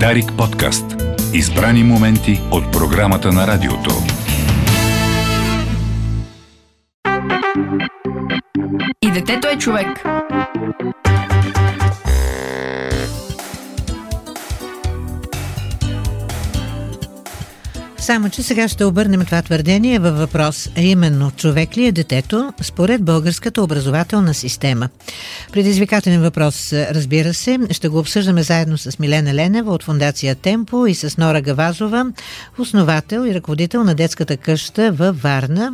[0.00, 0.84] Дарик подкаст.
[1.34, 3.90] Избрани моменти от програмата на радиото.
[9.02, 10.04] И детето е човек.
[18.04, 22.52] Само, че сега ще обърнем това твърдение във въпрос, а именно човек ли е детето
[22.62, 24.88] според българската образователна система.
[25.52, 30.94] Предизвикателен въпрос, разбира се, ще го обсъждаме заедно с Милена Ленева от Фундация Темпо и
[30.94, 32.06] с Нора Гавазова,
[32.58, 35.72] основател и ръководител на детската къща във Варна.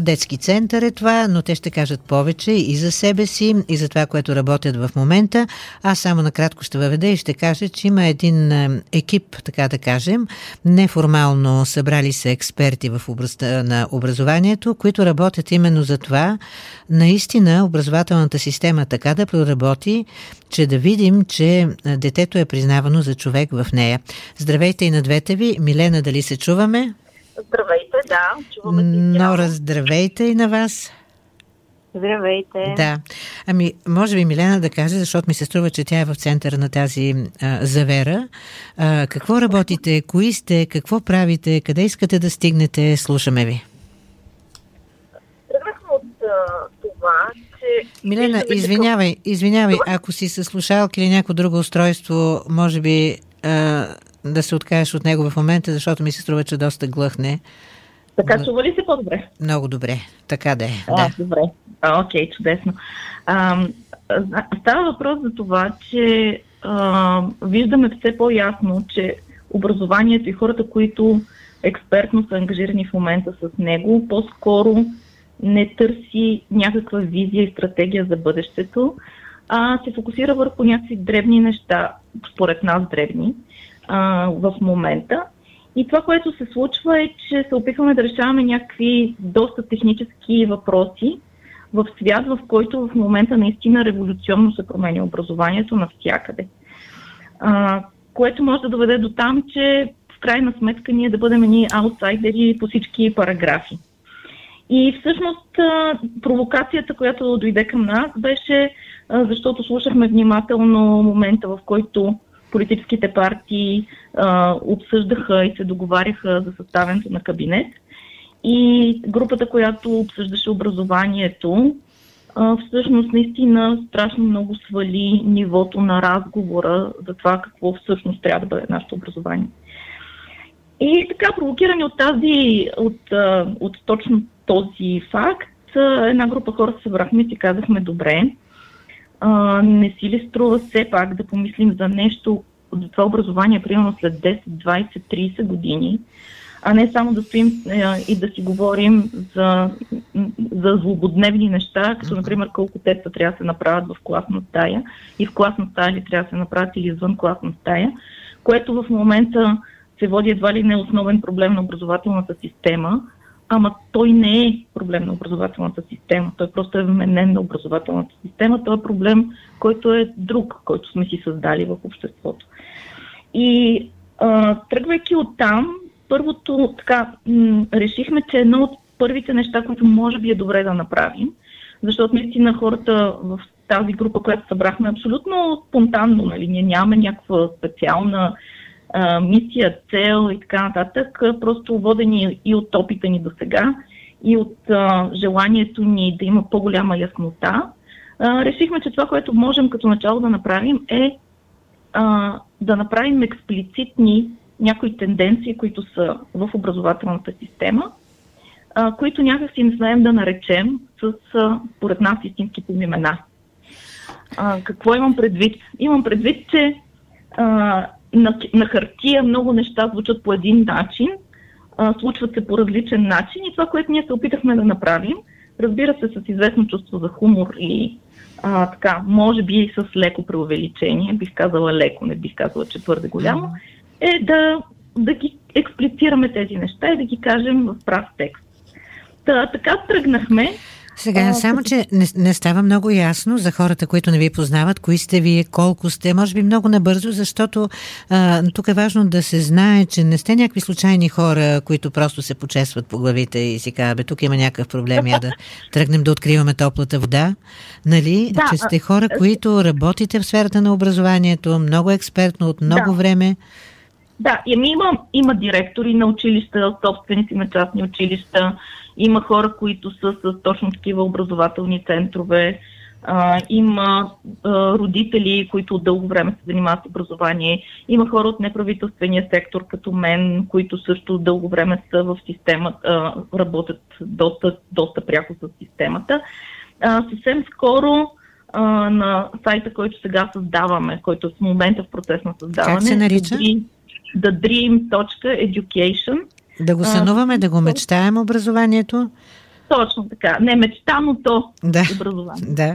[0.00, 3.88] Детски център е това, но те ще кажат повече и за себе си, и за
[3.88, 5.46] това, което работят в момента.
[5.82, 8.52] Аз само накратко ще въведа и ще кажа, че има един
[8.92, 10.26] екип, така да кажем,
[10.64, 16.38] неформално събрали се експерти в областта на образованието, които работят именно за това
[16.90, 20.04] наистина образователната система така да проработи,
[20.48, 24.00] че да видим, че детето е признавано за човек в нея.
[24.38, 25.56] Здравейте и на двете ви.
[25.60, 26.94] Милена, дали се чуваме?
[27.48, 28.30] Здравейте, да.
[28.54, 30.90] Чуваме Нора, здравейте и на вас.
[31.96, 32.74] Здравейте.
[32.76, 32.98] Да.
[33.46, 36.58] Ами, може би Милена да каже, защото ми се струва, че тя е в центъра
[36.58, 38.28] на тази а, завера.
[38.76, 43.64] А, какво работите, кои сте, какво правите, къде искате да стигнете, слушаме ви.
[45.48, 47.88] Тръгнахме от а, това, че...
[48.04, 53.86] Милена, извинявай, извинявай, ако си със слушалки или някакво друго устройство, може би а,
[54.24, 57.40] да се откажеш от него в момента, защото ми се струва, че доста глъхне.
[58.16, 59.28] Така, чува ли се по-добре?
[59.40, 59.96] Много добре.
[60.28, 60.70] Така да е.
[60.88, 61.24] А, да.
[61.24, 61.40] добре.
[61.80, 62.72] А, окей, чудесно.
[63.26, 63.66] А,
[64.60, 69.16] става въпрос за това, че а, виждаме все по-ясно, че
[69.50, 71.20] образованието и хората, които
[71.62, 74.84] експертно са ангажирани в момента с него, по-скоро
[75.42, 78.96] не търси някаква визия и стратегия за бъдещето,
[79.48, 81.94] а се фокусира върху някакви дребни неща,
[82.32, 83.34] според нас дребни,
[83.88, 85.22] а, в момента.
[85.76, 91.20] И това, което се случва е, че се опитваме да решаваме някакви доста технически въпроси
[91.74, 96.46] в свят, в който в момента наистина революционно се променя образованието навсякъде.
[97.40, 97.82] А,
[98.14, 102.56] което може да доведе до там, че в крайна сметка ние да бъдем ни аутсайдери
[102.60, 103.78] по всички параграфи.
[104.70, 105.46] И всъщност
[106.22, 108.70] провокацията, която дойде към нас, беше
[109.10, 112.18] защото слушахме внимателно момента, в който
[112.50, 117.66] политическите партии а, обсъждаха и се договаряха за съставянето на кабинет.
[118.44, 121.76] И групата, която обсъждаше образованието,
[122.34, 128.46] а, всъщност наистина страшно много свали нивото на разговора за това какво всъщност трябва да
[128.46, 129.48] бъде нашето образование.
[130.80, 133.00] И така, провокирани от тази, от,
[133.60, 135.76] от точно този факт,
[136.06, 138.30] една група хора се събрахме и си казахме, добре,
[139.20, 143.96] а, не си ли струва все пак да помислим за нещо, за това образование, примерно
[144.00, 146.00] след 10, 20, 30 години,
[146.62, 149.70] а не само да стоим е, и да си говорим за,
[150.52, 154.82] за злободневни неща, като например колко теста трябва да се направят в класна стая
[155.18, 157.92] и в класна стая ли трябва да се направят или извън класна стая,
[158.44, 159.58] което в момента
[159.98, 163.02] се води едва ли не основен проблем на образователната система,
[163.48, 166.32] ама той не е проблем на образователната система.
[166.36, 168.64] Той просто е вменен на образователната система.
[168.64, 172.46] Той е проблем, който е друг, който сме си създали в обществото.
[173.34, 173.88] И
[174.18, 175.74] а, тръгвайки от там,
[176.08, 180.74] първото така, м- решихме, че едно от първите неща, които може би е добре да
[180.74, 181.30] направим,
[181.82, 188.36] защото наистина хората в тази група, която събрахме, абсолютно спонтанно, нали, ние нямаме някаква специална
[189.22, 193.74] мисия, цел и така нататък, просто водени и от опита ни до сега,
[194.24, 197.62] и от а, желанието ни да има по-голяма яснота,
[198.18, 201.16] а, решихме, че това, което можем като начало да направим е
[201.92, 204.30] а, да направим експлицитни
[204.60, 207.92] някои тенденции, които са в образователната система,
[208.74, 213.18] а, които някак си не знаем да наречем с, а, поред нас, истинските им имена.
[214.36, 215.56] А, какво имам предвид?
[215.78, 216.80] Имам предвид, че
[217.36, 221.08] а, на, на хартия много неща звучат по един начин,
[221.76, 225.16] а, случват се по различен начин и това, което ние се опитахме да направим,
[225.60, 227.98] разбира се, с известно чувство за хумор и
[228.42, 232.82] а, така, може би и с леко преувеличение, бих казала леко, не бих казала, че
[232.82, 233.50] твърде голямо,
[234.00, 234.58] е да,
[234.98, 238.44] да ги експлицираме тези неща и да ги кажем в прав текст.
[239.24, 240.50] Та, така тръгнахме.
[240.96, 244.80] Сега, а, само, че не, не става много ясно за хората, които не ви познават,
[244.80, 247.68] кои сте вие, колко сте, може би много набързо, защото
[248.10, 252.22] а, тук е важно да се знае, че не сте някакви случайни хора, които просто
[252.22, 255.32] се почесват по главите и си казват, тук има някакъв проблем, я да
[255.72, 257.34] тръгнем да откриваме топлата вода,
[257.86, 258.30] нали?
[258.34, 262.96] Да, че сте хора, които работите в сферата на образованието, много експертно, от много да.
[262.96, 263.36] време.
[264.20, 268.58] Да, ами има, има директори на училища, собственици на частни училища,
[268.96, 272.60] има хора, които са с точно такива образователни центрове,
[273.02, 274.10] а, има
[274.44, 279.92] а, родители, които дълго време се занимават с образование, има хора от неправителствения сектор, като
[279.92, 286.20] мен, които също дълго време са в системата, а, работят доста, доста пряко с системата.
[286.80, 288.10] А, съвсем скоро
[288.52, 292.74] а, на сайта, който сега създаваме, който в момента в процес на създаване.
[292.74, 293.38] Как се нарича?
[294.16, 296.18] thedream.education.
[296.60, 299.10] Да го сънуваме, да го мечтаем образованието?
[299.68, 300.38] Точно така.
[300.40, 301.82] Не мечтаното да.
[301.94, 302.44] образование.
[302.48, 302.74] Да.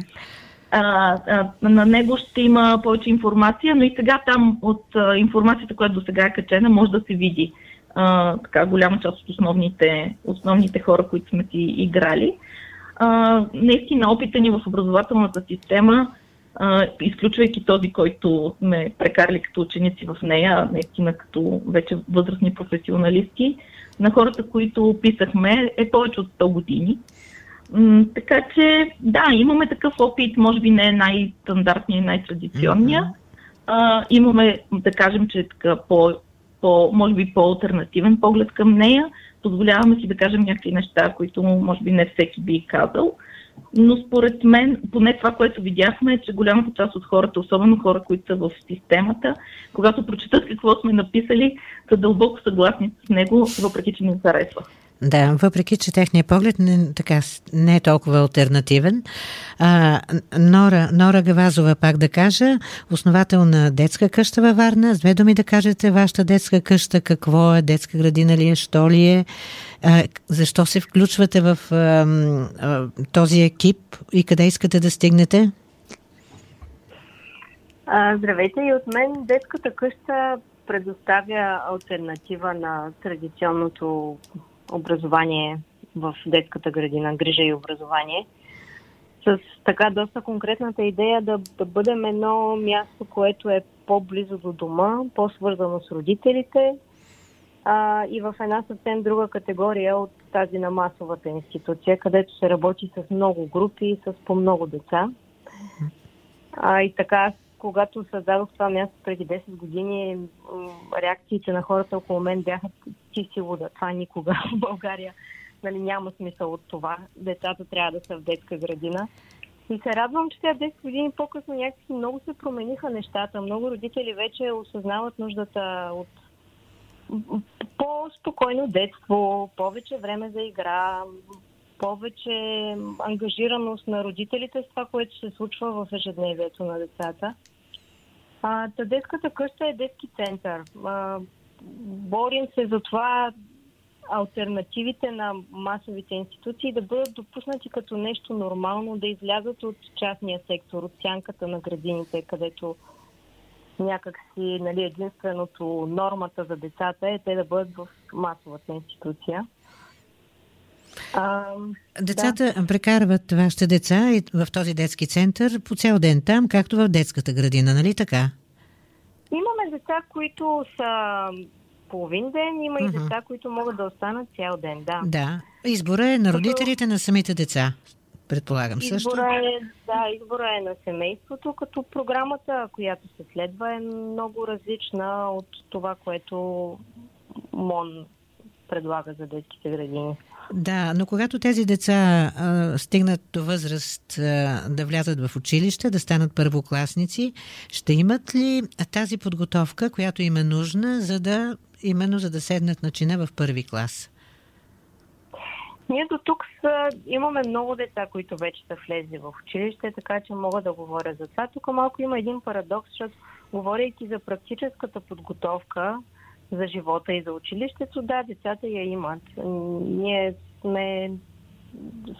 [0.71, 5.75] А, а, на него ще има повече информация, но и сега там от а, информацията,
[5.75, 7.53] която до сега е качена, може да се види
[7.95, 12.37] а, така голяма част от основните, основните хора, които сме си играли.
[12.95, 16.11] А, наистина опита ни в образователната система
[16.55, 23.57] а, изключвайки този, който сме прекарали като ученици в нея, наистина като вече възрастни професионалисти,
[23.99, 26.97] на хората, които описахме, е повече от 100 години.
[27.71, 33.03] М- така че, да, имаме такъв опит, може би не е най-стандартния и най-традиционния.
[33.03, 33.13] Mm-hmm.
[33.67, 36.13] А, имаме, да кажем, че е така по,
[36.61, 39.05] по, може би по-алтернативен поглед към нея.
[39.43, 43.17] Позволяваме си да кажем някакви неща, които може би не всеки би казал
[43.73, 48.03] но според мен, поне това, което видяхме, е, че голямата част от хората, особено хора,
[48.03, 49.35] които са в системата,
[49.73, 51.57] когато прочитат какво сме написали,
[51.89, 54.61] са дълбоко съгласни с него, въпреки че не харесва.
[55.03, 57.21] Да, въпреки, че техният поглед не, така,
[57.53, 59.03] не е толкова альтернативен.
[59.59, 60.01] А,
[60.39, 62.59] Нора, Нора Гавазова, пак да кажа,
[62.91, 64.95] основател на детска къща във Варна.
[64.95, 68.89] С две думи да кажете вашата детска къща, какво е, детска градина ли е, що
[68.89, 69.25] ли е,
[69.83, 73.77] а, защо се включвате в а, а, този екип
[74.13, 75.51] и къде искате да стигнете?
[77.85, 80.37] А, здравейте и от мен детската къща
[80.67, 84.17] предоставя альтернатива на традиционното
[84.71, 85.59] образование
[85.95, 88.27] в детската градина, грижа и образование.
[89.23, 94.97] С така доста конкретната идея да, да бъдем едно място, което е по-близо до дома,
[95.15, 96.75] по-свързано с родителите
[97.65, 102.91] а, и в една съвсем друга категория от тази на масовата институция, където се работи
[102.95, 105.09] с много групи и с по много деца.
[106.53, 110.17] А, и така, когато създадох това място преди 10 години,
[111.01, 112.67] реакциите на хората около мен бяха
[113.13, 113.69] ти си луда.
[113.75, 115.13] Това никога в България
[115.63, 116.97] нали, няма смисъл от това.
[117.15, 119.07] Децата трябва да са в детска градина.
[119.69, 123.41] И се радвам, че тя 10 години по-късно някакси много се промениха нещата.
[123.41, 126.07] Много родители вече осъзнават нуждата от
[127.77, 131.03] по-спокойно детство, повече време за игра,
[131.77, 137.35] повече ангажираност на родителите с това, което се случва в ежедневието на децата.
[138.41, 140.63] А, та детската къща е детски център.
[140.85, 141.19] А,
[141.85, 143.31] борим се за това
[144.09, 150.83] альтернативите на масовите институции да бъдат допуснати като нещо нормално, да излязат от частния сектор,
[150.83, 152.75] от сянката на градините, където
[153.81, 159.47] някакси нали, единственото нормата за децата е те да бъдат в масовата институция.
[161.13, 161.45] А,
[162.01, 162.67] Децата да.
[162.67, 167.73] прекарват вашите деца в този детски център по цял ден там, както в детската градина,
[167.73, 168.29] нали така?
[169.31, 171.25] Имаме деца, които са
[171.89, 172.89] половин ден, има uh-huh.
[172.89, 175.01] и деца, които могат да останат цял ден, да.
[175.05, 175.41] Да.
[175.65, 177.73] Избора е на родителите, на самите деца,
[178.31, 179.09] предполагам също.
[179.09, 185.31] Избора е, да, избора е на семейството, като програмата, която се следва е много различна
[185.31, 186.37] от това, което
[187.53, 188.05] МОН
[188.69, 190.17] предлага за детските градини.
[190.53, 195.99] Да, но когато тези деца а, стигнат до възраст а, да влязат в училище, да
[195.99, 197.33] станат първокласници,
[197.71, 198.61] ще имат ли
[198.91, 203.33] тази подготовка, която им е нужна, за да именно за да седнат на чина в
[203.33, 204.10] първи клас?
[205.91, 210.33] Ние до тук са, имаме много деца, които вече са влезли в училище, така че
[210.33, 211.47] мога да говоря за това.
[211.47, 213.13] Тук малко има един парадокс, защото
[213.53, 215.97] говорейки за практическата подготовка,
[216.51, 219.21] за живота и за училището, да, децата я имат.
[219.81, 221.11] Ние сме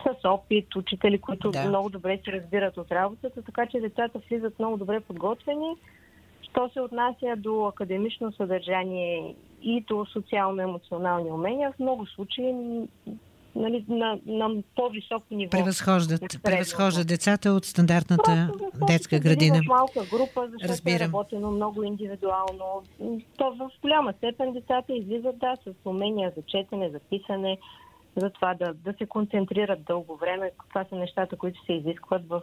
[0.04, 1.68] с опит, учители, които да.
[1.68, 5.76] много добре се разбират от работата, така че децата влизат много добре подготвени.
[6.42, 12.54] Що се отнася до академично съдържание и до социално-емоционални умения, в много случаи
[13.56, 15.50] нали, на, на по-високо ниво.
[15.50, 19.60] Превъзхождат, превъзхождат децата от стандартната Просто, детска градина.
[19.66, 21.02] В малка група, защото Разбирам.
[21.02, 22.84] е работено много индивидуално.
[23.38, 27.58] То в голяма степен децата излизат да, с умения за четене, за писане,
[28.16, 30.52] за това да, да се концентрират дълго време.
[30.70, 32.42] Това са нещата, които се изискват в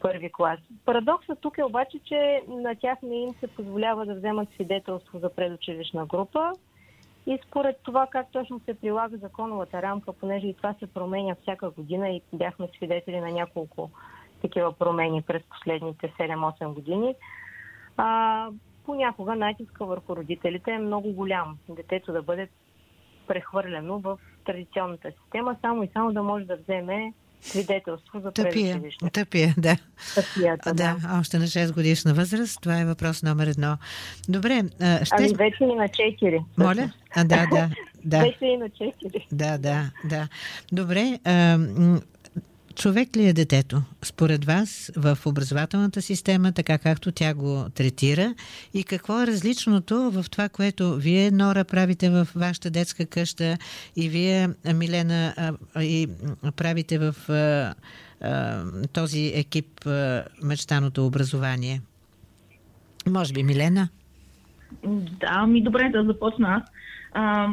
[0.00, 0.58] първи клас.
[0.84, 5.28] Парадоксът тук е обаче, че на тях не им се позволява да вземат свидетелство за
[5.28, 6.52] предучилищна група,
[7.26, 11.70] и според това как точно се прилага законовата рамка, понеже и това се променя всяка
[11.70, 13.90] година и бяхме свидетели на няколко
[14.42, 17.14] такива промени през последните 7-8 години,
[17.96, 18.48] а,
[18.84, 21.58] понякога натиска върху родителите е много голям.
[21.68, 22.48] Детето да бъде
[23.26, 29.10] прехвърлено в традиционната система, само и само да може да вземе свидетелство за Тъпия, предучилищна.
[29.10, 29.76] тъпия, да.
[30.14, 32.60] Тъпията, Да, още на 6 годишна възраст.
[32.62, 33.76] Това е въпрос номер едно.
[34.28, 34.62] Добре,
[35.04, 35.14] ще...
[35.18, 36.44] Ами вече и на 4.
[36.58, 36.92] Моля?
[37.16, 37.70] А, да, да,
[38.04, 38.18] да.
[38.24, 39.24] Вече и на 4.
[39.32, 40.28] Да, да, да.
[40.72, 41.58] Добре, а,
[42.74, 48.34] човек ли е детето, според вас, в образователната система, така както тя го третира
[48.74, 53.58] и какво е различното в това, което вие, Нора, правите в вашата детска къща
[53.96, 55.34] и вие, Милена,
[55.80, 56.08] и
[56.56, 57.14] правите в
[58.92, 59.80] този екип
[60.42, 61.80] мечтаното образование?
[63.06, 63.88] Може би, Милена?
[65.20, 66.62] Да, ми добре да започна
[67.12, 67.50] аз.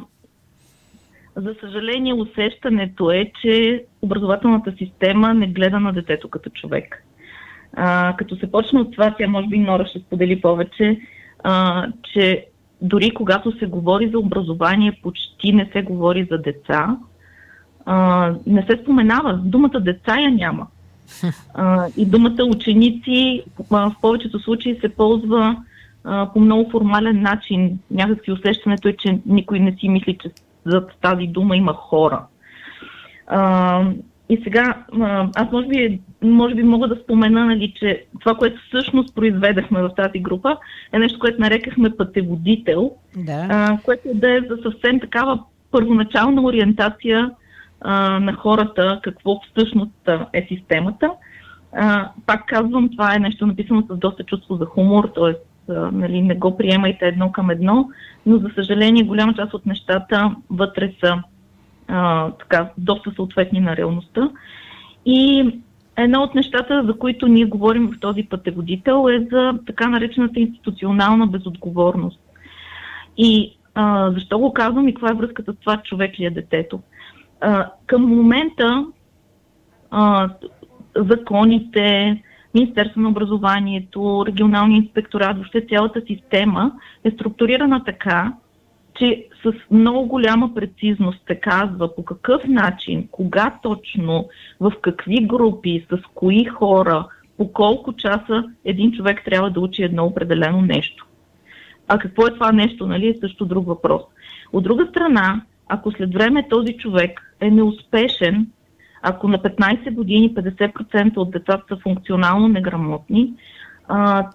[1.42, 7.04] За съжаление, усещането е, че образователната система не гледа на детето като човек.
[7.74, 11.00] А, като се почне от това, тя може би Нора ще сподели повече,
[11.44, 12.46] а, че
[12.82, 16.98] дори когато се говори за образование, почти не се говори за деца.
[17.86, 19.34] А, не се споменава.
[19.34, 20.68] Думата деца я няма.
[21.54, 25.64] А, и думата ученици а, в повечето случаи се ползва
[26.04, 27.80] а, по много формален начин.
[27.92, 30.30] Някакси усещането е, че никой не си мисли, че
[30.66, 32.26] зад тази дума има хора.
[33.28, 33.84] А,
[34.30, 34.84] и сега,
[35.36, 39.92] аз може би, може би мога да спомена, нали, че това, което всъщност произведахме в
[39.98, 40.58] тази група,
[40.94, 43.48] е нещо, което нарекахме пътеводител, Да.
[43.50, 47.32] а, което да е за съвсем такава първоначална ориентация
[47.82, 51.12] а, на хората, какво всъщност е системата.
[51.74, 55.34] А, пак казвам, това е нещо написано с доста чувство за хумор, т.е.
[55.74, 57.90] Нали, не го приемайте едно към едно,
[58.26, 61.24] но за съжаление голяма част от нещата вътре са
[61.88, 64.30] а, така, доста съответни на реалността.
[65.06, 65.52] И
[65.98, 71.28] едно от нещата, за които ние говорим в този пътеводител е за така наречената институционална
[71.28, 72.20] безотговорност.
[73.18, 76.80] И а, защо го казвам и каква е връзката с това човек ли е детето?
[77.42, 78.86] А, към момента
[79.92, 80.30] а,
[80.96, 82.18] законите,
[82.54, 86.72] Министерство на образованието, регионалния инспекторат, въобще цялата система
[87.04, 88.34] е структурирана така,
[88.96, 94.28] че с много голяма прецизност се казва по какъв начин, кога точно,
[94.60, 100.06] в какви групи, с кои хора, по колко часа един човек трябва да учи едно
[100.06, 101.08] определено нещо.
[101.88, 104.02] А какво е това нещо, нали, е също друг въпрос.
[104.54, 108.48] От друга страна, ако след време този човек е неуспешен,
[109.02, 113.34] ако на 15 години 50% от децата са функционално неграмотни,
[113.88, 114.30] а,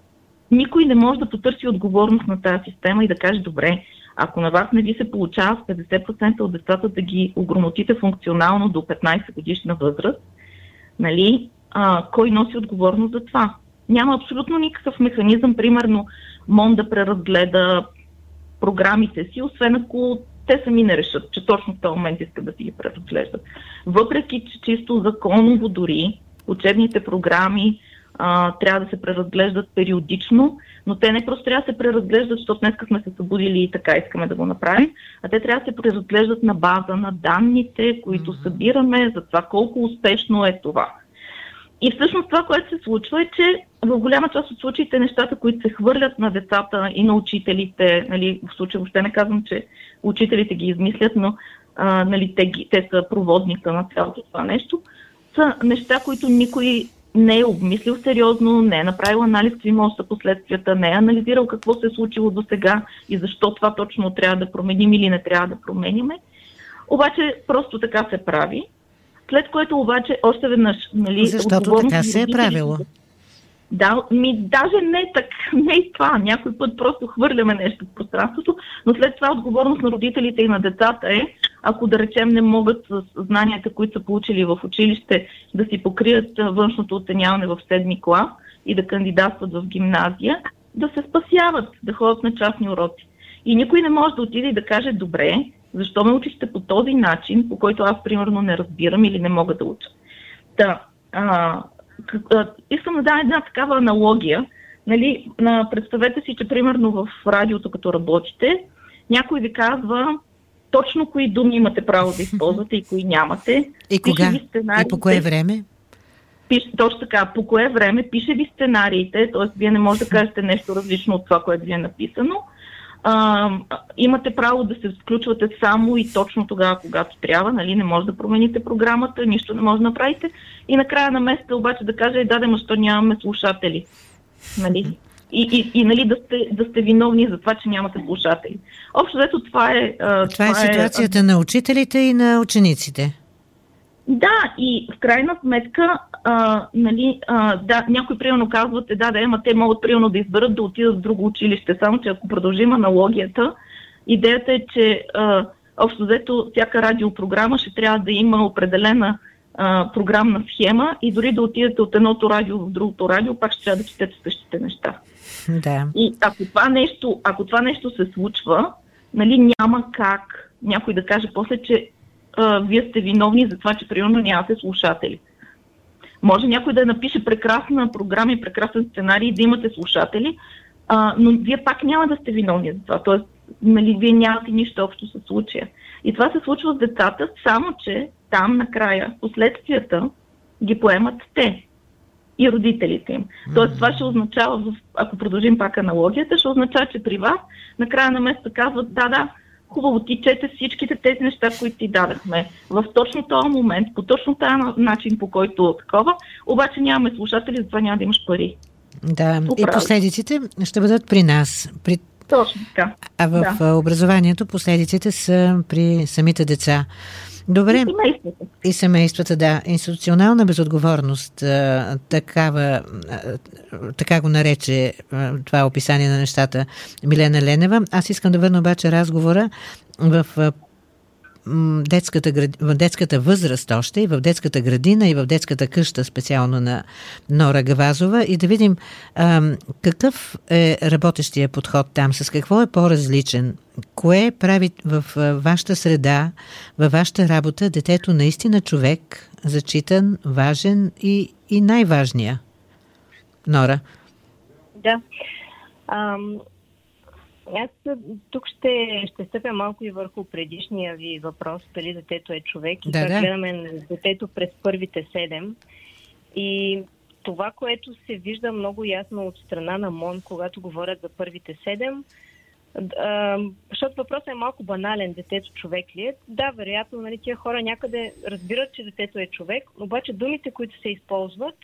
[0.51, 3.83] никой не може да потърси отговорност на тази система и да каже, добре,
[4.17, 8.69] ако на вас не ви се получава с 50% от децата да ги ограмотите функционално
[8.69, 10.21] до 15 годишна възраст,
[10.99, 13.55] нали, а, кой носи отговорност за това?
[13.89, 16.07] Няма абсолютно никакъв механизъм, примерно,
[16.49, 17.87] МОН да преразгледа
[18.61, 22.53] програмите си, освен ако те сами не решат, че точно в този момент искат да
[22.53, 23.43] си ги преразглеждат.
[23.87, 27.81] Въпреки, че чисто законово дори учебните програми
[28.19, 32.61] а, трябва да се преразглеждат периодично, но те не просто трябва да се преразглеждат, защото
[32.61, 34.91] днес сме се събудили и така искаме да го направим,
[35.23, 39.85] а те трябва да се преразглеждат на база на данните, които събираме за това колко
[39.85, 40.95] успешно е това.
[41.81, 45.69] И всъщност това, което се случва е, че в голяма част от случаите нещата, които
[45.69, 49.67] се хвърлят на децата и на учителите, нали, в случая въобще не казвам, че
[50.03, 51.37] учителите ги измислят, но
[51.77, 54.83] а, нали, те, те са проводника на цялото това нещо,
[55.35, 60.05] са неща, които никой не е обмислил сериозно, не е направил анализ какви може са
[60.05, 64.37] последствията, не е анализирал какво се е случило до сега и защо това точно трябва
[64.37, 66.19] да променим или не трябва да променяме.
[66.89, 68.65] Обаче просто така се прави.
[69.29, 70.77] След което обаче още веднъж...
[70.95, 72.77] Нали, Защото така се е правило.
[73.73, 76.19] Да, ми даже не так, не и това.
[76.19, 80.59] Някой път просто хвърляме нещо в пространството, но след това отговорност на родителите и на
[80.61, 81.21] децата е,
[81.63, 86.31] ако да речем не могат с знанията, които са получили в училище, да си покрият
[86.39, 88.29] външното оценяване в седми клас
[88.67, 90.39] и да кандидатстват в гимназия,
[90.75, 93.07] да се спасяват, да ходят на частни уроци.
[93.47, 96.95] И никой не може да отиде и да каже, добре, Защо ме учихте по този
[96.95, 99.89] начин, по който аз примерно не разбирам или не мога да уча?
[100.57, 100.81] Да,
[101.13, 101.63] а,
[102.35, 104.47] а, искам да дам една такава аналогия.
[104.87, 108.65] Нали, на, представете си, че примерно в радиото, като работите,
[109.11, 110.19] някой ви казва
[110.71, 113.71] точно кои думи имате право да използвате и кои нямате.
[113.91, 114.33] И кога?
[114.81, 115.65] И по кое време?
[116.49, 119.59] Пише, точно така, по кое време пише ви сценариите, т.е.
[119.59, 122.35] вие не можете да кажете нещо различно от това, което ви е написано.
[123.07, 123.51] А,
[123.97, 128.17] имате право да се включвате само и точно тогава, когато трябва, нали, не може да
[128.17, 130.31] промените програмата, нищо не може да направите.
[130.69, 133.87] И накрая на месеца обаче да кажа, да, да, защо нямаме слушатели.
[134.59, 134.97] Нали?
[135.33, 138.59] И, и, и нали, да, сте, да сте виновни за това, че нямате слушатели.
[138.95, 139.97] Общо взето това е...
[139.99, 143.24] Това, това е ситуацията е, на учителите и на учениците.
[144.09, 149.21] Да, и в крайна сметка, а, нали, а, да, някои примерно казват, е, да, да,
[149.21, 152.73] ема те могат примерно да изберат да отидат в друго училище, само че ако продължим
[152.73, 153.55] аналогията,
[154.07, 155.47] идеята е, че а,
[155.77, 159.19] общо взето всяка радиопрограма ще трябва да има определена
[159.55, 163.65] а, програмна схема и дори да отидете от едното радио в другото радио, пак ще
[163.65, 164.99] трябва да четете същите неща.
[165.49, 165.87] Да.
[165.95, 168.73] И ако това нещо, ако това нещо се случва,
[169.15, 171.91] нали, няма как някой да каже после, че
[172.37, 175.21] а, вие сте виновни за това, че примерно нямате слушатели.
[176.23, 180.39] Може някой да напише прекрасна програма и прекрасен сценарий да имате слушатели,
[180.89, 183.03] а, но вие пак няма да сте виновни за това.
[183.03, 183.25] Тоест,
[183.63, 185.69] нали, вие нямате нищо общо с случая.
[186.05, 190.11] И това се случва с децата, само че там накрая последствията
[190.65, 191.67] ги поемат те
[192.39, 193.25] и родителите им.
[193.55, 197.39] Тоест това ще означава, ако продължим пак аналогията, ще означава, че при вас
[197.79, 199.29] накрая на месеца казват, да, да,
[199.75, 204.35] хубаво ти чете всичките тези неща, които ти дадахме в точно този момент, по точно
[204.35, 206.15] този начин, по който такова,
[206.47, 208.57] обаче нямаме слушатели, затова няма да имаш пари.
[209.03, 209.63] Да, Управи.
[209.63, 211.73] и последиците ще бъдат при нас.
[211.85, 211.99] При...
[212.29, 212.95] Точно така.
[213.19, 213.75] А в да.
[213.75, 216.85] образованието последиците са при самите деца.
[217.49, 217.77] Добре.
[217.77, 218.47] И семействата.
[218.65, 219.63] И семействата, да.
[219.67, 221.45] Институционална безотговорност,
[222.09, 222.83] такава,
[223.97, 224.95] така го нарече
[225.45, 226.67] това описание на нещата
[227.07, 227.83] Милена Ленева.
[227.91, 229.51] Аз искам да върна обаче разговора
[229.99, 230.27] в
[231.89, 236.85] детската, в детската възраст още и в детската градина и в детската къща специално на
[237.31, 238.77] Нора Гавазова и да видим
[239.15, 239.43] а,
[239.83, 243.57] какъв е работещия подход там, с какво е по-различен,
[243.95, 245.05] кое прави в
[245.43, 246.33] вашата среда,
[246.79, 252.41] във вашата работа детето наистина човек, зачитан, важен и, и най-важния.
[253.47, 253.81] Нора.
[254.77, 255.01] Да.
[257.47, 257.71] Аз
[258.31, 262.91] тук ще, ще стъпя малко и върху предишния ви въпрос, дали детето е човек и
[262.91, 263.21] да, как да.
[263.21, 265.57] гледаме на детето през първите седем.
[266.37, 266.83] И
[267.23, 272.05] това, което се вижда много ясно от страна на МОН, когато говорят за първите седем,
[273.71, 276.15] защото въпросът е малко банален, детето човек ли е?
[276.29, 280.89] Да, вероятно, нали, тия хора някъде разбират, че детето е човек, обаче думите, които се
[280.89, 281.55] използват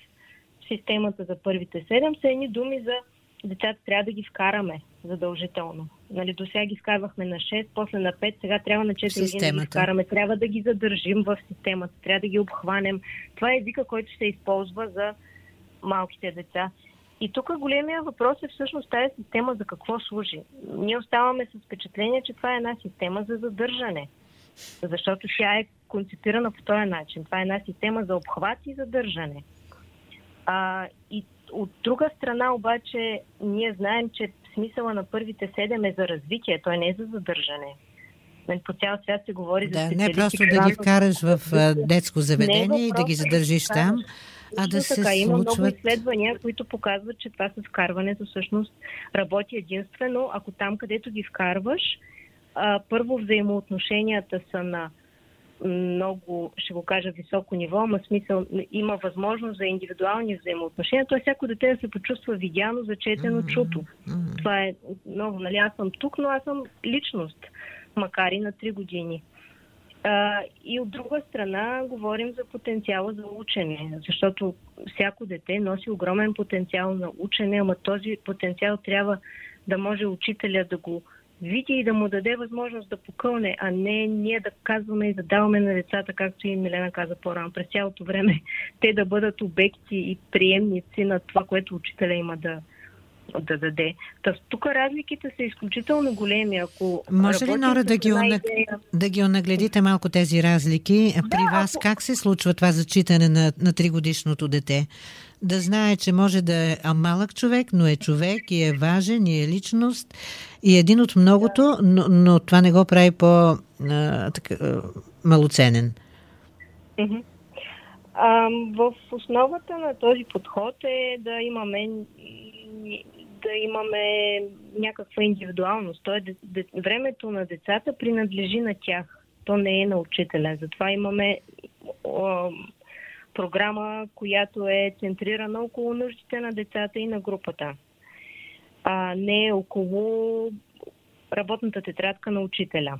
[0.60, 2.94] в системата за първите седем, са едни думи за
[3.44, 5.88] децата трябва да ги вкараме задължително.
[6.10, 9.52] Нали, до сега ги вкарвахме на 6, после на 5, сега трябва на 4 години
[9.52, 10.04] да ги вкараме.
[10.04, 13.00] Трябва да ги задържим в системата, трябва да ги обхванем.
[13.34, 15.14] Това е езика, който се използва за
[15.82, 16.70] малките деца.
[17.20, 20.42] И тук големия въпрос е всъщност тази система за какво служи.
[20.76, 24.08] Ние оставаме с впечатление, че това е една система за задържане.
[24.82, 27.24] Защото тя е концепирана по този начин.
[27.24, 29.42] Това е една система за обхват и задържане.
[30.46, 36.08] А, и от друга страна обаче ние знаем, че смисъла на първите седем е за
[36.08, 37.74] развитие, той не е за задържане.
[38.48, 41.40] Нали, по цял свят се говори да, за Не просто да ги вкараш в
[41.76, 44.04] детско заведение и да ги задържиш да там,
[44.58, 45.58] а да се така, Има случват...
[45.58, 48.72] много изследвания, които показват, че това с вкарването всъщност
[49.16, 51.82] работи единствено, ако там, където ги вкарваш,
[52.54, 54.90] а, първо взаимоотношенията са на
[55.64, 61.06] много, ще го кажа, високо ниво, ама смисъл има възможност за индивидуални взаимоотношения.
[61.06, 63.52] Тоест, всяко дете да се почувства видяно, зачетено, mm-hmm.
[63.52, 63.78] чуто.
[63.78, 64.38] Mm-hmm.
[64.38, 64.74] Това е
[65.06, 67.38] много, нали, аз съм тук, но аз съм личност,
[67.96, 69.22] макар и на 3 години.
[70.02, 74.54] А, и от друга страна говорим за потенциала за учене, защото
[74.94, 79.18] всяко дете носи огромен потенциал на учене, ама този потенциал трябва
[79.68, 81.02] да може учителя да го
[81.42, 85.22] види и да му даде възможност да покълне, а не ние да казваме и да
[85.22, 88.40] даваме на децата, както и Милена каза по-рано, през цялото време,
[88.80, 92.60] те да бъдат обекти и приемници на това, което учителя има да,
[93.40, 93.94] да даде.
[94.22, 96.56] Та, тук разликите са изключително големи.
[96.56, 98.42] Ако Може ли, Нора, да ги, онаг...
[98.46, 98.78] идея...
[98.94, 101.12] да ги онагледите малко тези разлики?
[101.16, 101.82] Да, При вас ако...
[101.82, 104.86] как се случва това зачитане на, на тригодишното дете?
[105.42, 109.42] Да знае, че може да е малък човек, но е човек и е важен и
[109.42, 110.14] е личност
[110.62, 115.94] и е един от многото, но, но това не го прави по-малоценен.
[118.76, 121.88] в основата на този подход е да имаме
[123.42, 124.38] да имаме
[124.78, 126.00] някаква индивидуалност.
[126.02, 126.22] То е,
[126.74, 129.24] времето на децата принадлежи на тях.
[129.44, 130.56] То не е на учителя.
[130.60, 131.40] Затова имаме
[132.04, 132.50] о,
[133.40, 137.74] програма, която е центрирана около нуждите на децата и на групата.
[138.84, 140.50] А не около
[141.32, 142.98] работната тетрадка на учителя.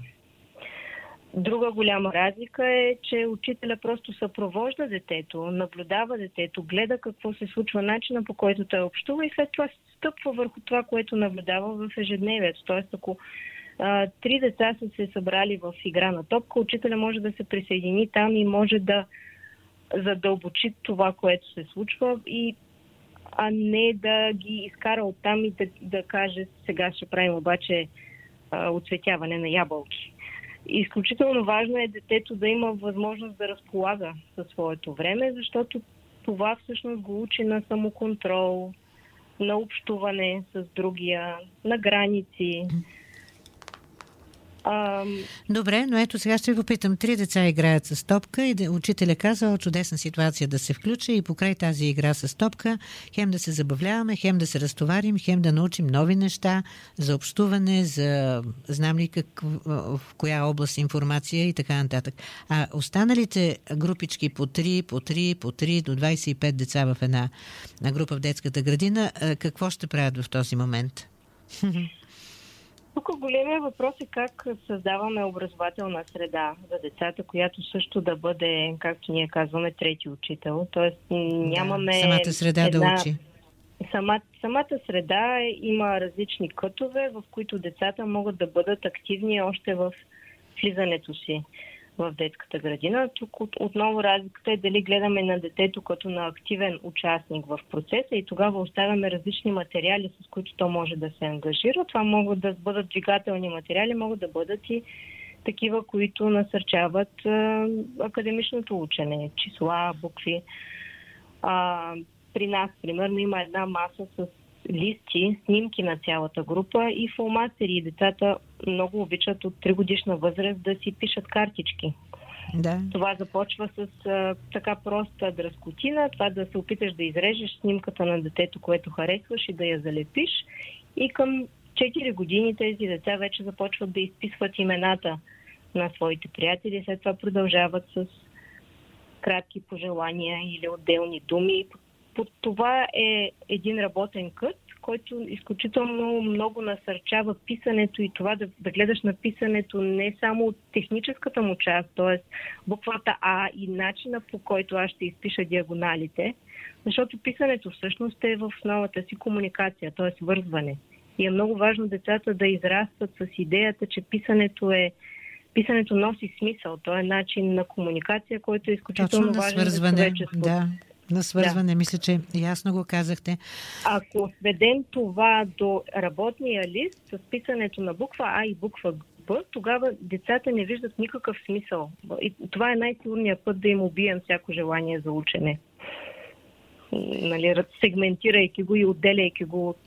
[1.34, 7.82] Друга голяма разлика е, че учителя просто съпровожда детето, наблюдава детето, гледа какво се случва,
[7.82, 12.64] начина по който той общува и след това стъпва върху това, което наблюдава в ежедневието.
[12.64, 13.18] Тоест, ако
[13.78, 18.08] а, три деца са се събрали в игра на топка, учителя може да се присъедини
[18.12, 19.04] там и може да
[19.94, 22.56] задълбочи това, което се случва и
[23.32, 27.88] а не да ги изкара оттам и да, да каже сега ще правим обаче
[28.50, 30.12] а, оцветяване на ябълки.
[30.66, 35.80] Изключително важно е детето да има възможност да разполага със своето време, защото
[36.24, 38.72] това всъщност го учи на самоконтрол,
[39.40, 42.68] на общуване с другия, на граници.
[45.50, 46.96] Добре, но ето сега ще ви попитам.
[46.96, 51.54] Три деца играят с топка и учителя казал чудесна ситуация да се включи и покрай
[51.54, 52.78] тази игра с топка
[53.14, 56.62] хем да се забавляваме, хем да се разтоварим, хем да научим нови неща
[56.98, 62.14] за общуване, за знам ли как, в коя област информация и така нататък.
[62.48, 67.28] А останалите групички по 3, по 3, по 3 до 25 деца в една
[67.92, 71.06] група в детската градина, какво ще правят в този момент?
[73.06, 79.12] Тук големия въпрос е как създаваме образователна среда за децата, която също да бъде, както
[79.12, 80.66] ние казваме, трети учител.
[80.70, 81.92] Тоест нямаме...
[81.92, 82.94] Да, самата среда една...
[82.94, 83.16] да учи.
[83.90, 89.92] Сама, самата среда има различни кътове, в които децата могат да бъдат активни още в
[90.62, 91.42] влизането си
[92.00, 93.08] в детската градина.
[93.14, 98.14] Тук от, отново разликата е дали гледаме на детето като на активен участник в процеса
[98.14, 101.84] и тогава оставяме различни материали, с които то може да се ангажира.
[101.84, 104.82] Това могат да бъдат двигателни материали, могат да бъдат и
[105.44, 107.66] такива, които насърчават а,
[108.00, 110.42] академичното учене, числа, букви.
[111.42, 111.94] А,
[112.34, 114.26] при нас, примерно, има една маса с
[114.72, 117.82] листи, снимки на цялата група и фломастери.
[117.82, 121.94] Децата много обичат от 3 годишна възраст да си пишат картички.
[122.54, 122.80] Да.
[122.92, 128.22] Това започва с а, така проста дръскотина, това да се опиташ да изрежеш снимката на
[128.22, 130.30] детето, което харесваш и да я залепиш.
[130.96, 135.18] И към 4 години тези деца вече започват да изписват имената
[135.74, 138.06] на своите приятели, след това продължават с
[139.20, 141.79] кратки пожелания или отделни думи под
[142.40, 149.02] това е един работен кът, който изключително много насърчава писането и това да, да гледаш
[149.02, 152.22] на писането не само от техническата му част, т.е.
[152.66, 156.34] буквата А и начина по който аз ще изпиша диагоналите,
[156.86, 160.24] защото писането всъщност е в основата си комуникация, т.е.
[160.24, 160.76] вързване.
[161.18, 164.92] И е много важно децата да израстват с идеята, че писането е
[165.54, 166.76] писането носи смисъл.
[166.76, 170.40] То е начин на комуникация, който е изключително Точно важен свързване, за човечеството.
[170.40, 170.68] Да,
[171.10, 171.72] на свързване.
[171.72, 171.78] Да.
[171.78, 173.38] Мисля, че ясно го казахте.
[173.86, 178.94] Ако сведем това до работния лист с писането на буква А и буква
[179.26, 181.90] Б, тогава децата не виждат никакъв смисъл.
[182.20, 185.58] И това е най-сигурният път да им убием всяко желание за учене.
[187.22, 189.80] Нали, сегментирайки го и отделяйки го от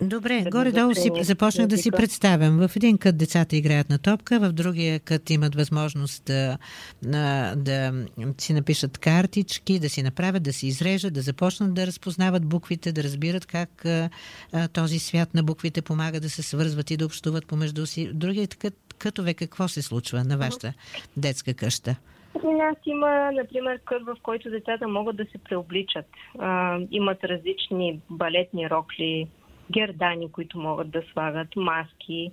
[0.00, 2.68] Добре, горе-долу си започнах да си представям.
[2.68, 6.58] В един кът децата играят на топка, в другия кът имат възможност да,
[7.02, 7.92] да, да
[8.38, 13.02] си напишат картички, да си направят, да си изрежат, да започнат да разпознават буквите, да
[13.02, 14.08] разбират как а,
[14.72, 18.10] този свят на буквите помага да се свързват и да общуват помежду си.
[18.14, 20.72] Другият кът, кътове, какво се случва на вашата
[21.16, 21.96] детска къща?
[22.32, 26.06] При нас има, например, кът, в който децата могат да се преобличат.
[26.38, 29.28] А, имат различни балетни рокли,
[29.72, 32.32] гердани, които могат да слагат, маски,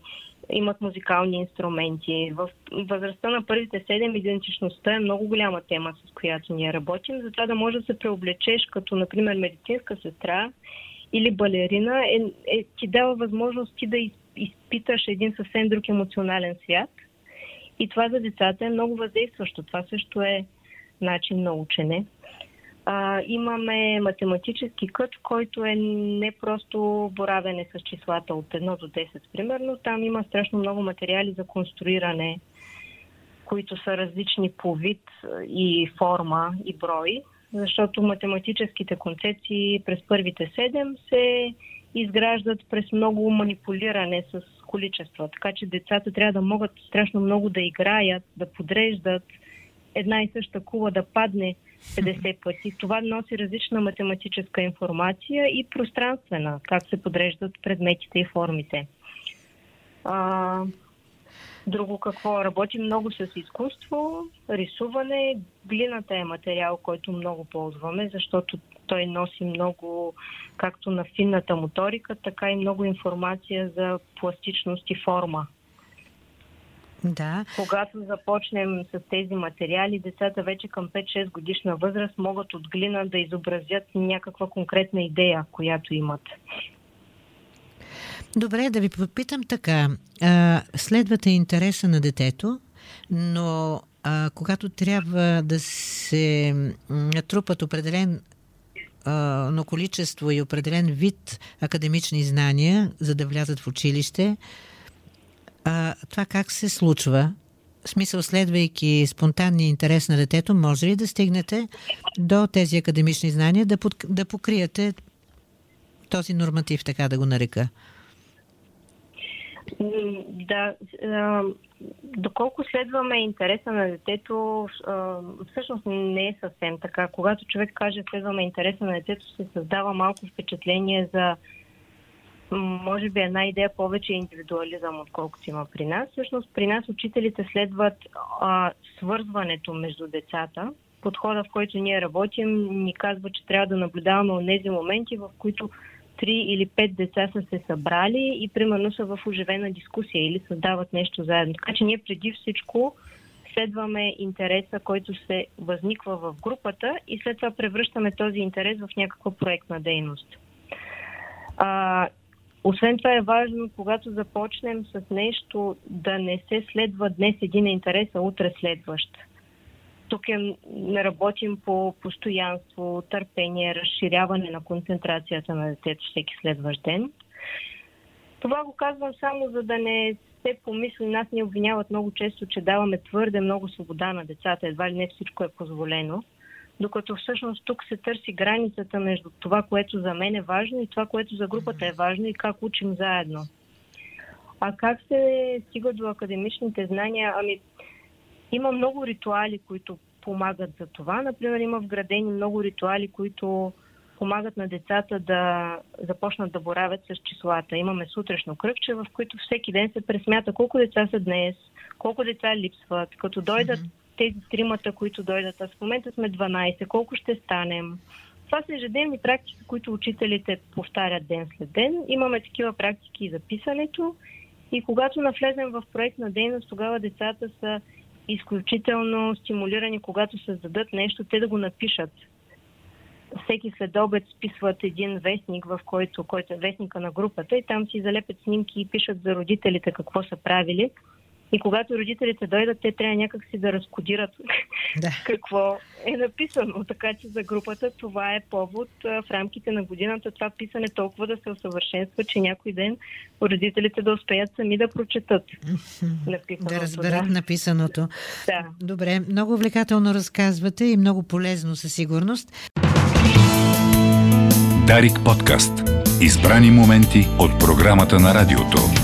[0.50, 2.32] имат музикални инструменти.
[2.36, 7.22] В възрастта на първите седем идентичността е много голяма тема, с която ние работим.
[7.22, 10.52] Затова да можеш да се преоблечеш като, например, медицинска сестра
[11.14, 13.98] или балерина, е, е, ти дава възможност ти да
[14.36, 16.90] изпиташ един съвсем друг емоционален свят.
[17.80, 19.64] И това за децата е много въздействащо.
[19.64, 20.46] Това също е
[21.02, 22.06] начин на учене.
[22.86, 29.08] А, имаме математически кът, който е не просто боравене с числата от 1 до 10,
[29.34, 29.78] примерно.
[29.84, 32.40] Там има страшно много материали за конструиране,
[33.46, 35.02] които са различни по вид
[35.48, 37.22] и форма и брой,
[37.54, 41.54] защото математическите концепции през първите 7 се
[41.96, 45.30] изграждат през много манипулиране с количества.
[45.34, 49.24] Така че децата трябва да могат страшно много да играят, да подреждат
[49.96, 52.76] една и съща кула да падне 50 пъти.
[52.78, 58.88] Това носи различна математическа информация и пространствена, как се подреждат предметите и формите.
[60.04, 60.62] А,
[61.68, 62.44] друго какво?
[62.44, 65.38] Работим много с изкуство, рисуване.
[65.66, 70.14] Глината е материал, който много ползваме, защото той носи много,
[70.58, 75.48] както на финната моторика, така и много информация за пластичност и форма.
[77.04, 77.46] Да.
[77.56, 83.18] Когато започнем с тези материали, децата вече към 5-6 годишна възраст могат от глина да
[83.18, 86.22] изобразят някаква конкретна идея, която имат.
[88.36, 89.88] Добре, да ви попитам така.
[90.22, 92.60] А, следвате интереса на детето,
[93.12, 96.54] но а, когато трябва да се
[96.90, 98.22] натрупат определен
[99.52, 104.38] но количество и определен вид академични знания, за да влязат в училище,
[105.66, 107.34] а, това как се случва?
[107.86, 111.68] В смисъл, следвайки спонтанния интерес на детето, може ли да стигнете
[112.18, 114.94] до тези академични знания, да, под, да покриете
[116.10, 117.70] този норматив, така да го нарека?
[120.30, 120.74] Да,
[122.04, 124.68] доколко следваме интереса на детето,
[125.52, 127.08] всъщност не е съвсем така.
[127.08, 131.36] Когато човек каже следваме интереса на детето, се създава малко впечатление за
[132.58, 136.10] може би една идея повече индивидуализъм, отколкото има при нас.
[136.12, 137.94] Всъщност при нас учителите следват
[138.42, 140.74] а, свързването между децата.
[141.02, 145.70] Подхода, в който ние работим, ни казва, че трябва да наблюдаваме тези моменти, в които
[146.18, 150.94] три или пет деца са се събрали и примерно са в оживена дискусия или създават
[150.94, 151.54] нещо заедно.
[151.54, 152.96] Така че ние преди всичко
[153.54, 159.32] следваме интереса, който се възниква в групата и след това превръщаме този интерес в някаква
[159.32, 160.38] проектна дейност.
[161.58, 162.08] А,
[162.64, 168.08] освен това е важно, когато започнем с нещо, да не се следва днес един интерес,
[168.14, 169.18] а утре следващ.
[170.08, 170.56] Тук е,
[171.04, 177.12] работим по постоянство, търпение, разширяване на концентрацията на детето всеки следващ ден.
[178.40, 181.06] Това го казвам само за да не се помисли.
[181.06, 184.68] Нас ни обвиняват много често, че даваме твърде много свобода на децата.
[184.68, 186.24] Едва ли не всичко е позволено
[186.84, 191.06] докато всъщност тук се търси границата между това, което за мен е важно и това,
[191.06, 193.42] което за групата е важно и как учим заедно.
[194.60, 197.34] А как се стига до академичните знания?
[197.40, 197.60] Ами,
[198.52, 201.22] има много ритуали, които помагат за това.
[201.22, 203.74] Например, има вградени много ритуали, които
[204.18, 207.78] помагат на децата да започнат да боравят с числата.
[207.78, 211.56] Имаме сутрешно кръгче, в които всеки ден се пресмята колко деца са днес,
[211.98, 213.10] колко деца липсват.
[213.18, 213.80] Като дойдат
[214.24, 215.62] тези тримата, които дойдат.
[215.62, 216.88] А в момента сме 12.
[216.88, 218.00] Колко ще станем?
[218.46, 222.04] Това са ежедневни практики, които учителите повтарят ден след ден.
[222.08, 224.16] Имаме такива практики и за писането.
[224.72, 227.82] И когато навлезем в проект на дейност, тогава децата са
[228.28, 232.12] изключително стимулирани, когато създадат нещо, те да го напишат.
[233.44, 237.88] Всеки след обед списват един вестник, в който, който е вестника на групата и там
[237.88, 240.90] си залепят снимки и пишат за родителите какво са правили.
[241.54, 244.32] И когато родителите дойдат, те трябва някак си да разкодират
[245.02, 245.10] да.
[245.26, 246.84] какво е написано.
[246.84, 251.38] Така че за групата това е повод в рамките на годината това писане толкова да
[251.44, 252.98] се усъвършенства, че някой ден
[253.42, 255.44] родителите да успеят сами да прочетат
[256.28, 256.76] написаното.
[256.76, 257.34] Да разберат да.
[257.34, 258.08] написаното.
[258.46, 258.66] Да.
[258.82, 262.72] Добре, много увлекателно разказвате и много полезно със сигурност.
[264.88, 265.72] Дарик подкаст.
[266.22, 269.03] Избрани моменти от програмата на радиото.